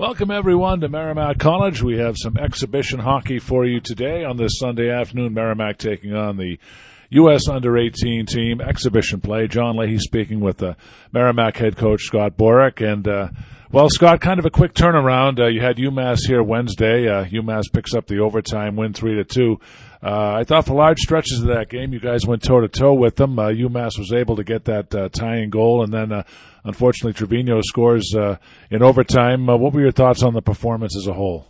[0.00, 1.82] Welcome everyone to Merrimack College.
[1.82, 5.34] We have some exhibition hockey for you today on this Sunday afternoon.
[5.34, 6.58] Merrimack taking on the
[7.10, 7.48] U.S.
[7.48, 9.46] Under 18 team exhibition play.
[9.46, 10.78] John Leahy speaking with the
[11.12, 12.80] Merrimack head coach Scott Borek.
[12.80, 13.28] And, uh,
[13.72, 15.38] well, Scott, kind of a quick turnaround.
[15.38, 17.08] Uh, you had UMass here Wednesday.
[17.08, 19.60] Uh, UMass picks up the overtime win 3 to 2.
[20.02, 22.94] Uh, I thought for large stretches of that game, you guys went toe to toe
[22.94, 23.38] with them.
[23.38, 26.24] Uh, UMass was able to get that uh, tying goal, and then uh,
[26.64, 28.12] unfortunately Trevino scores
[28.70, 29.46] in overtime.
[29.46, 31.46] What were your thoughts on the performance as a whole?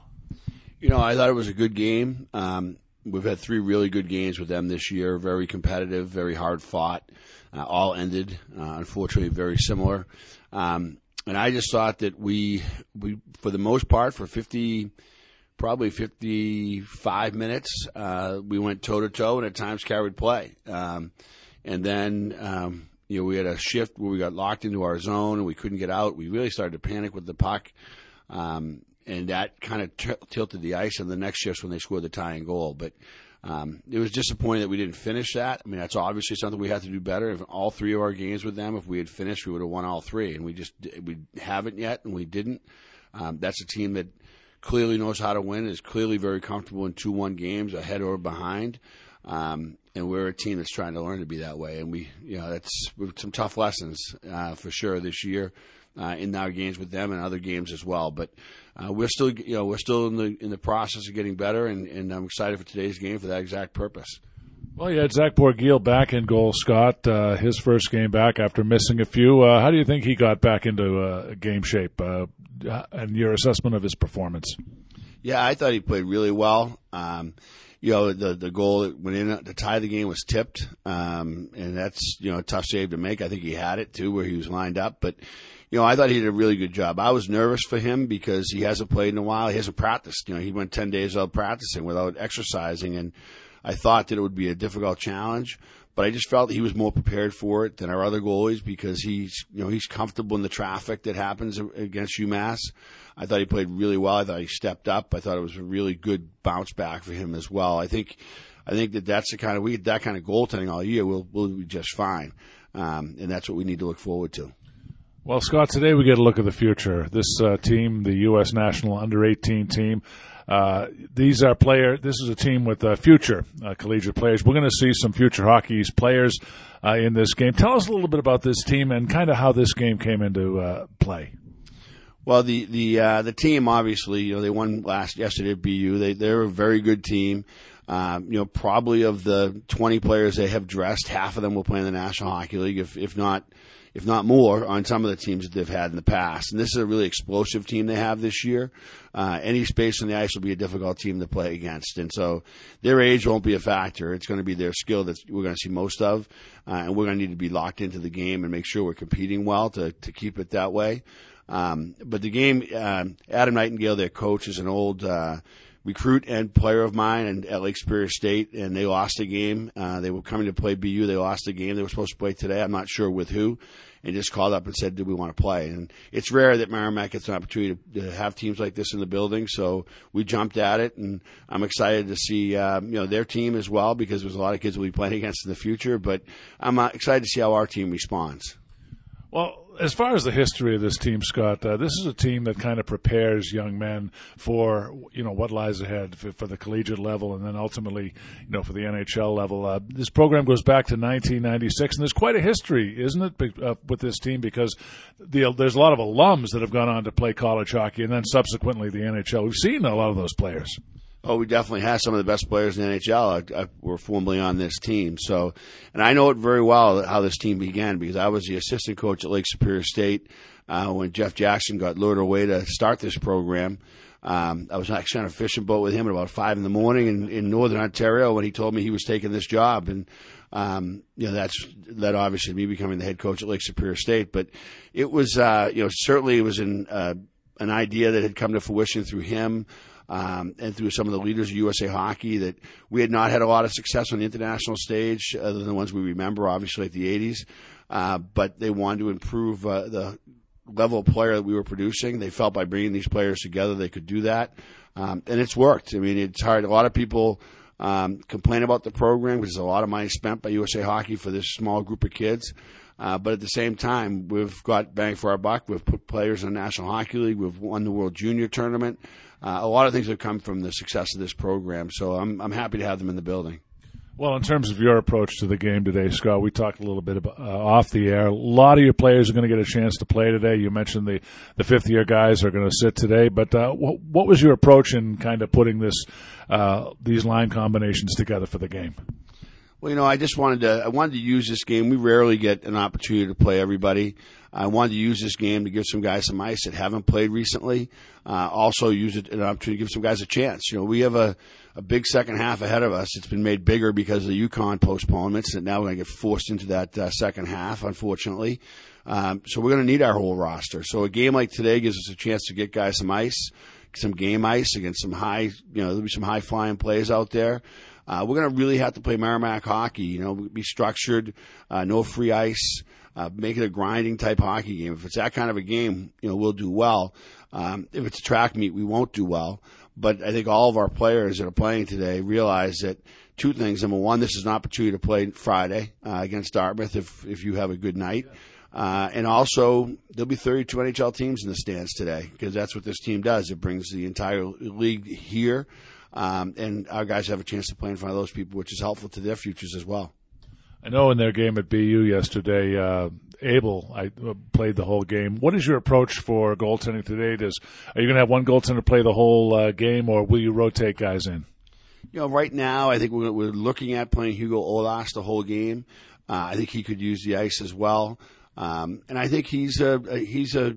[0.79, 2.29] You know, I thought it was a good game.
[2.35, 5.17] Um, we've had three really good games with them this year.
[5.17, 7.03] Very competitive, very hard fought.
[7.55, 10.07] All ended, unfortunately, very similar.
[10.53, 12.63] Um, and I just thought that we,
[12.99, 14.91] we, for the most part, for 50,
[15.57, 17.87] probably 55 minutes.
[17.95, 20.57] Uh, we went toe to toe and at times carried play.
[20.67, 21.13] Um,
[21.65, 24.99] and then, um, you know, we had a shift where we got locked into our
[24.99, 26.17] zone and we couldn't get out.
[26.17, 27.71] We really started to panic with the puck.
[28.31, 31.79] Um, and that kind of t- tilted the ice on the next shift when they
[31.79, 32.75] scored the tying goal.
[32.75, 32.93] But
[33.43, 35.63] um, it was disappointing that we didn't finish that.
[35.65, 37.31] I mean, that's obviously something we have to do better.
[37.31, 39.71] If all three of our games with them, if we had finished, we would have
[39.71, 42.61] won all three, and we just we haven't yet, and we didn't.
[43.15, 44.09] Um, that's a team that
[44.61, 48.19] clearly knows how to win, is clearly very comfortable in 2 1 games, ahead or
[48.19, 48.79] behind.
[49.25, 51.81] Um, and we're a team that's trying to learn to be that way.
[51.81, 52.71] And we, you know, that's
[53.17, 53.99] some tough lessons
[54.31, 55.53] uh, for sure this year
[56.01, 58.11] uh, in our games with them and other games as well.
[58.11, 58.31] But
[58.77, 61.67] uh, we're still, you know, we're still in the in the process of getting better,
[61.67, 64.21] and, and I'm excited for today's game for that exact purpose.
[64.77, 67.07] Well, you had Zach Borgiel back in goal, Scott.
[67.07, 69.43] Uh, his first game back after missing a few.
[69.43, 72.01] Uh, how do you think he got back into uh, game shape?
[72.01, 72.27] Uh,
[72.93, 74.57] and your assessment of his performance?
[75.23, 76.79] Yeah, I thought he played really well.
[76.93, 77.35] Um,
[77.81, 81.51] you know, the the goal that went in to tie the game was tipped, um,
[81.57, 83.23] and that's you know a tough save to make.
[83.23, 85.17] I think he had it too, where he was lined up, but.
[85.73, 86.99] You know, I thought he did a really good job.
[86.99, 89.47] I was nervous for him because he hasn't played in a while.
[89.51, 90.29] He hasn't practiced.
[90.29, 92.97] You know, he went 10 days without practicing, without exercising.
[92.97, 93.13] And
[93.63, 95.61] I thought that it would be a difficult challenge
[95.95, 99.03] but I just felt he was more prepared for it than our other goalies because
[99.03, 102.59] he's you know he's comfortable in the traffic that happens against UMass.
[103.17, 104.17] I thought he played really well.
[104.17, 105.15] I thought he stepped up.
[105.15, 107.79] I thought it was a really good bounce back for him as well.
[107.79, 108.17] I think
[108.67, 111.05] I think that that's the kind of we that kind of goaltending all year.
[111.05, 112.33] We'll we'll be just fine,
[112.75, 114.53] um, and that's what we need to look forward to.
[115.23, 117.07] Well, Scott, today we get a look at the future.
[117.11, 118.55] This uh, team, the U.S.
[118.55, 120.03] national under 18 team,
[120.49, 121.99] uh, these are player.
[121.99, 124.43] This is a team with uh, future uh, collegiate players.
[124.43, 126.39] We're going to see some future hockey's players
[126.83, 127.53] uh, in this game.
[127.53, 130.23] Tell us a little bit about this team and kind of how this game came
[130.23, 131.35] into uh, play.
[132.25, 135.99] Well, the the the team obviously, you know, they won last yesterday at BU.
[135.99, 137.45] They they're a very good team.
[137.89, 141.65] Um, you know, probably of the 20 players they have dressed, half of them will
[141.65, 143.45] play in the National Hockey League, if if not
[143.95, 146.53] if not more, on some of the teams that they've had in the past.
[146.53, 148.71] And this is a really explosive team they have this year.
[149.13, 151.99] Uh, any space on the ice will be a difficult team to play against.
[151.99, 152.43] And so
[152.83, 154.15] their age won't be a factor.
[154.15, 156.29] It's going to be their skill that we're going to see most of.
[156.67, 158.85] Uh, and we're going to need to be locked into the game and make sure
[158.85, 161.03] we're competing well to, to keep it that way.
[161.49, 165.39] Um, but the game, uh, Adam Nightingale, their coach, is an old, uh,
[165.85, 169.73] recruit and player of mine and at Lake Superior State, and they lost a game.
[169.75, 171.07] Uh, they were coming to play BU.
[171.07, 171.77] They lost a game.
[171.77, 172.63] They were supposed to play today.
[172.63, 173.59] I'm not sure with who,
[174.05, 176.71] and just called up and said, "Do we want to play?" And it's rare that
[176.71, 180.25] Merrimack gets an opportunity to, to have teams like this in the building, so we
[180.25, 183.95] jumped at it, and I'm excited to see uh, you know their team as well
[183.95, 185.99] because there's a lot of kids we'll be playing against in the future.
[185.99, 186.23] But
[186.59, 188.57] I'm uh, excited to see how our team responds.
[189.33, 192.45] Well, as far as the history of this team, Scott, uh, this is a team
[192.45, 196.57] that kind of prepares young men for you know what lies ahead for, for, the
[196.57, 199.65] collegiate level, and then ultimately, you know, for the NHL level.
[199.65, 203.77] Uh, this program goes back to 1996, and there's quite a history, isn't it, uh,
[203.89, 204.75] with this team because
[205.21, 208.13] the, there's a lot of alums that have gone on to play college hockey, and
[208.13, 209.45] then subsequently the NHL.
[209.45, 210.77] We've seen a lot of those players.
[211.23, 213.55] Oh, we definitely have some of the best players in the NHL.
[213.55, 215.53] I, I, we're formerly on this team, so
[215.93, 218.97] and I know it very well how this team began because I was the assistant
[218.97, 220.31] coach at Lake Superior State
[220.67, 223.79] uh, when Jeff Jackson got lured away to start this program.
[224.23, 226.69] Um, I was actually on a fishing boat with him at about five in the
[226.71, 230.09] morning in, in northern Ontario when he told me he was taking this job, and
[230.55, 234.33] um, you know that's led obviously me becoming the head coach at Lake Superior State.
[234.33, 234.49] But
[234.95, 237.15] it was uh, you know certainly it was an uh,
[237.59, 239.67] an idea that had come to fruition through him
[240.11, 242.59] um, and through some of the leaders of USA Hockey that
[242.91, 245.75] we had not had a lot of success on the international stage, other than the
[245.75, 247.47] ones we remember, obviously, like the 80s.
[247.89, 250.19] Uh, but they wanted to improve uh, the
[250.67, 252.19] level of player that we were producing.
[252.19, 254.53] They felt by bringing these players together they could do that.
[254.97, 255.95] Um, and it's worked.
[255.95, 256.65] I mean, it's hard.
[256.65, 257.41] A lot of people
[257.79, 261.15] um, complain about the program because there's a lot of money spent by USA Hockey
[261.15, 262.53] for this small group of kids.
[263.01, 265.69] Uh, but at the same time, we've got bang for our buck.
[265.69, 267.39] We've put players in the National Hockey League.
[267.39, 269.01] We've won the World Junior Tournament.
[269.43, 271.89] Uh, a lot of things have come from the success of this program.
[271.91, 273.61] So I'm, I'm happy to have them in the building.
[274.19, 277.01] Well, in terms of your approach to the game today, Scott, we talked a little
[277.01, 278.27] bit about, uh, off the air.
[278.27, 280.57] A lot of your players are going to get a chance to play today.
[280.57, 281.23] You mentioned the,
[281.57, 284.53] the fifth year guys are going to sit today, but uh, what, what, was your
[284.53, 286.05] approach in kind of putting this
[286.51, 288.95] uh, these line combinations together for the game?
[289.81, 291.89] Well, you know, I just wanted to I wanted to use this game.
[291.89, 294.15] We rarely get an opportunity to play everybody.
[294.53, 297.31] I wanted to use this game to give some guys some ice that haven't played
[297.31, 297.89] recently.
[298.27, 300.71] Uh, also, use it an opportunity to give some guys a chance.
[300.71, 301.35] You know, we have a
[301.77, 303.17] a big second half ahead of us.
[303.17, 306.09] It's been made bigger because of the UConn postponements, and now we're going to get
[306.09, 308.61] forced into that uh, second half, unfortunately.
[309.07, 310.83] Um, so we're going to need our whole roster.
[310.83, 313.51] So a game like today gives us a chance to get guys some ice,
[313.97, 317.31] some game ice against some high, you know, there'll be some high flying plays out
[317.31, 317.63] there.
[318.11, 320.03] Uh, we're going to really have to play Merrimack hockey.
[320.03, 321.33] You know, be structured,
[321.71, 322.83] uh, no free ice,
[323.15, 324.95] uh, make it a grinding type hockey game.
[324.95, 327.15] If it's that kind of a game, you know, we'll do well.
[327.53, 329.63] Um, if it's a track meet, we won't do well.
[329.97, 332.99] But I think all of our players that are playing today realize that
[333.37, 333.83] two things.
[333.83, 337.55] Number one, this is an opportunity to play Friday uh, against Dartmouth if if you
[337.55, 338.27] have a good night.
[338.73, 342.85] Uh, and also, there'll be 32 NHL teams in the stands today because that's what
[342.85, 343.51] this team does.
[343.51, 345.67] It brings the entire league here.
[346.13, 348.73] Um, and our guys have a chance to play in front of those people, which
[348.73, 350.13] is helpful to their futures as well.
[350.83, 353.11] I know in their game at BU yesterday, uh,
[353.43, 355.37] Abel I uh, played the whole game.
[355.37, 357.37] What is your approach for goaltending today?
[357.37, 357.59] Does
[357.95, 360.53] are you going to have one goaltender play the whole uh, game, or will you
[360.53, 361.45] rotate guys in?
[362.13, 365.43] You know, right now I think we're, we're looking at playing Hugo Ollas the whole
[365.43, 365.85] game.
[366.29, 368.19] Uh, I think he could use the ice as well,
[368.57, 370.77] um, and I think he's a he's a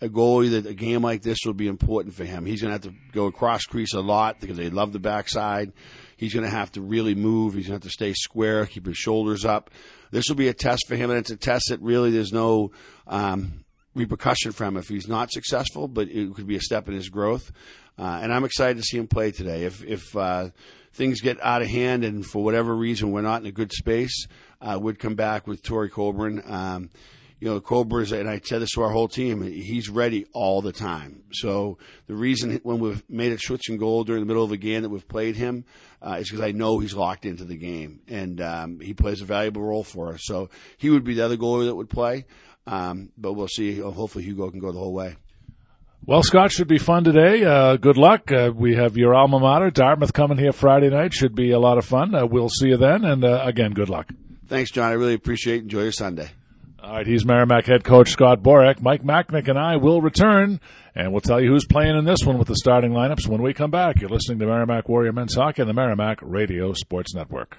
[0.00, 2.44] a goalie that a game like this will be important for him.
[2.44, 5.72] He's going to have to go across crease a lot because they love the backside.
[6.16, 7.54] He's going to have to really move.
[7.54, 9.70] He's going to have to stay square, keep his shoulders up.
[10.10, 12.70] This will be a test for him, and it's a test that really there's no
[13.06, 13.64] um,
[13.94, 17.50] repercussion from if he's not successful, but it could be a step in his growth.
[17.98, 19.64] Uh, and I'm excited to see him play today.
[19.64, 20.50] If if uh,
[20.92, 24.26] things get out of hand and for whatever reason we're not in a good space,
[24.60, 26.42] uh, would come back with Tori Colburn.
[26.46, 26.90] Um,
[27.38, 30.72] you know, Cobras, and I said this to our whole team, he's ready all the
[30.72, 31.24] time.
[31.32, 34.56] So the reason when we've made a switch and goal during the middle of a
[34.56, 35.64] game that we've played him
[36.00, 39.26] uh, is because I know he's locked into the game and um, he plays a
[39.26, 40.20] valuable role for us.
[40.24, 40.48] So
[40.78, 42.24] he would be the other goalie that would play,
[42.66, 43.80] um, but we'll see.
[43.80, 45.16] Hopefully Hugo can go the whole way.
[46.06, 47.44] Well, Scott, should be fun today.
[47.44, 48.30] Uh, good luck.
[48.30, 51.12] Uh, we have your alma mater, Dartmouth, coming here Friday night.
[51.12, 52.14] Should be a lot of fun.
[52.14, 53.04] Uh, we'll see you then.
[53.04, 54.08] And uh, again, good luck.
[54.46, 54.90] Thanks, John.
[54.90, 55.62] I really appreciate it.
[55.62, 56.30] Enjoy your Sunday.
[56.86, 58.80] All right, he's Merrimack head coach Scott Borek.
[58.80, 60.60] Mike Macknick and I will return,
[60.94, 63.52] and we'll tell you who's playing in this one with the starting lineups when we
[63.54, 64.00] come back.
[64.00, 67.58] You're listening to Merrimack Warrior Men's Hockey on the Merrimack Radio Sports Network.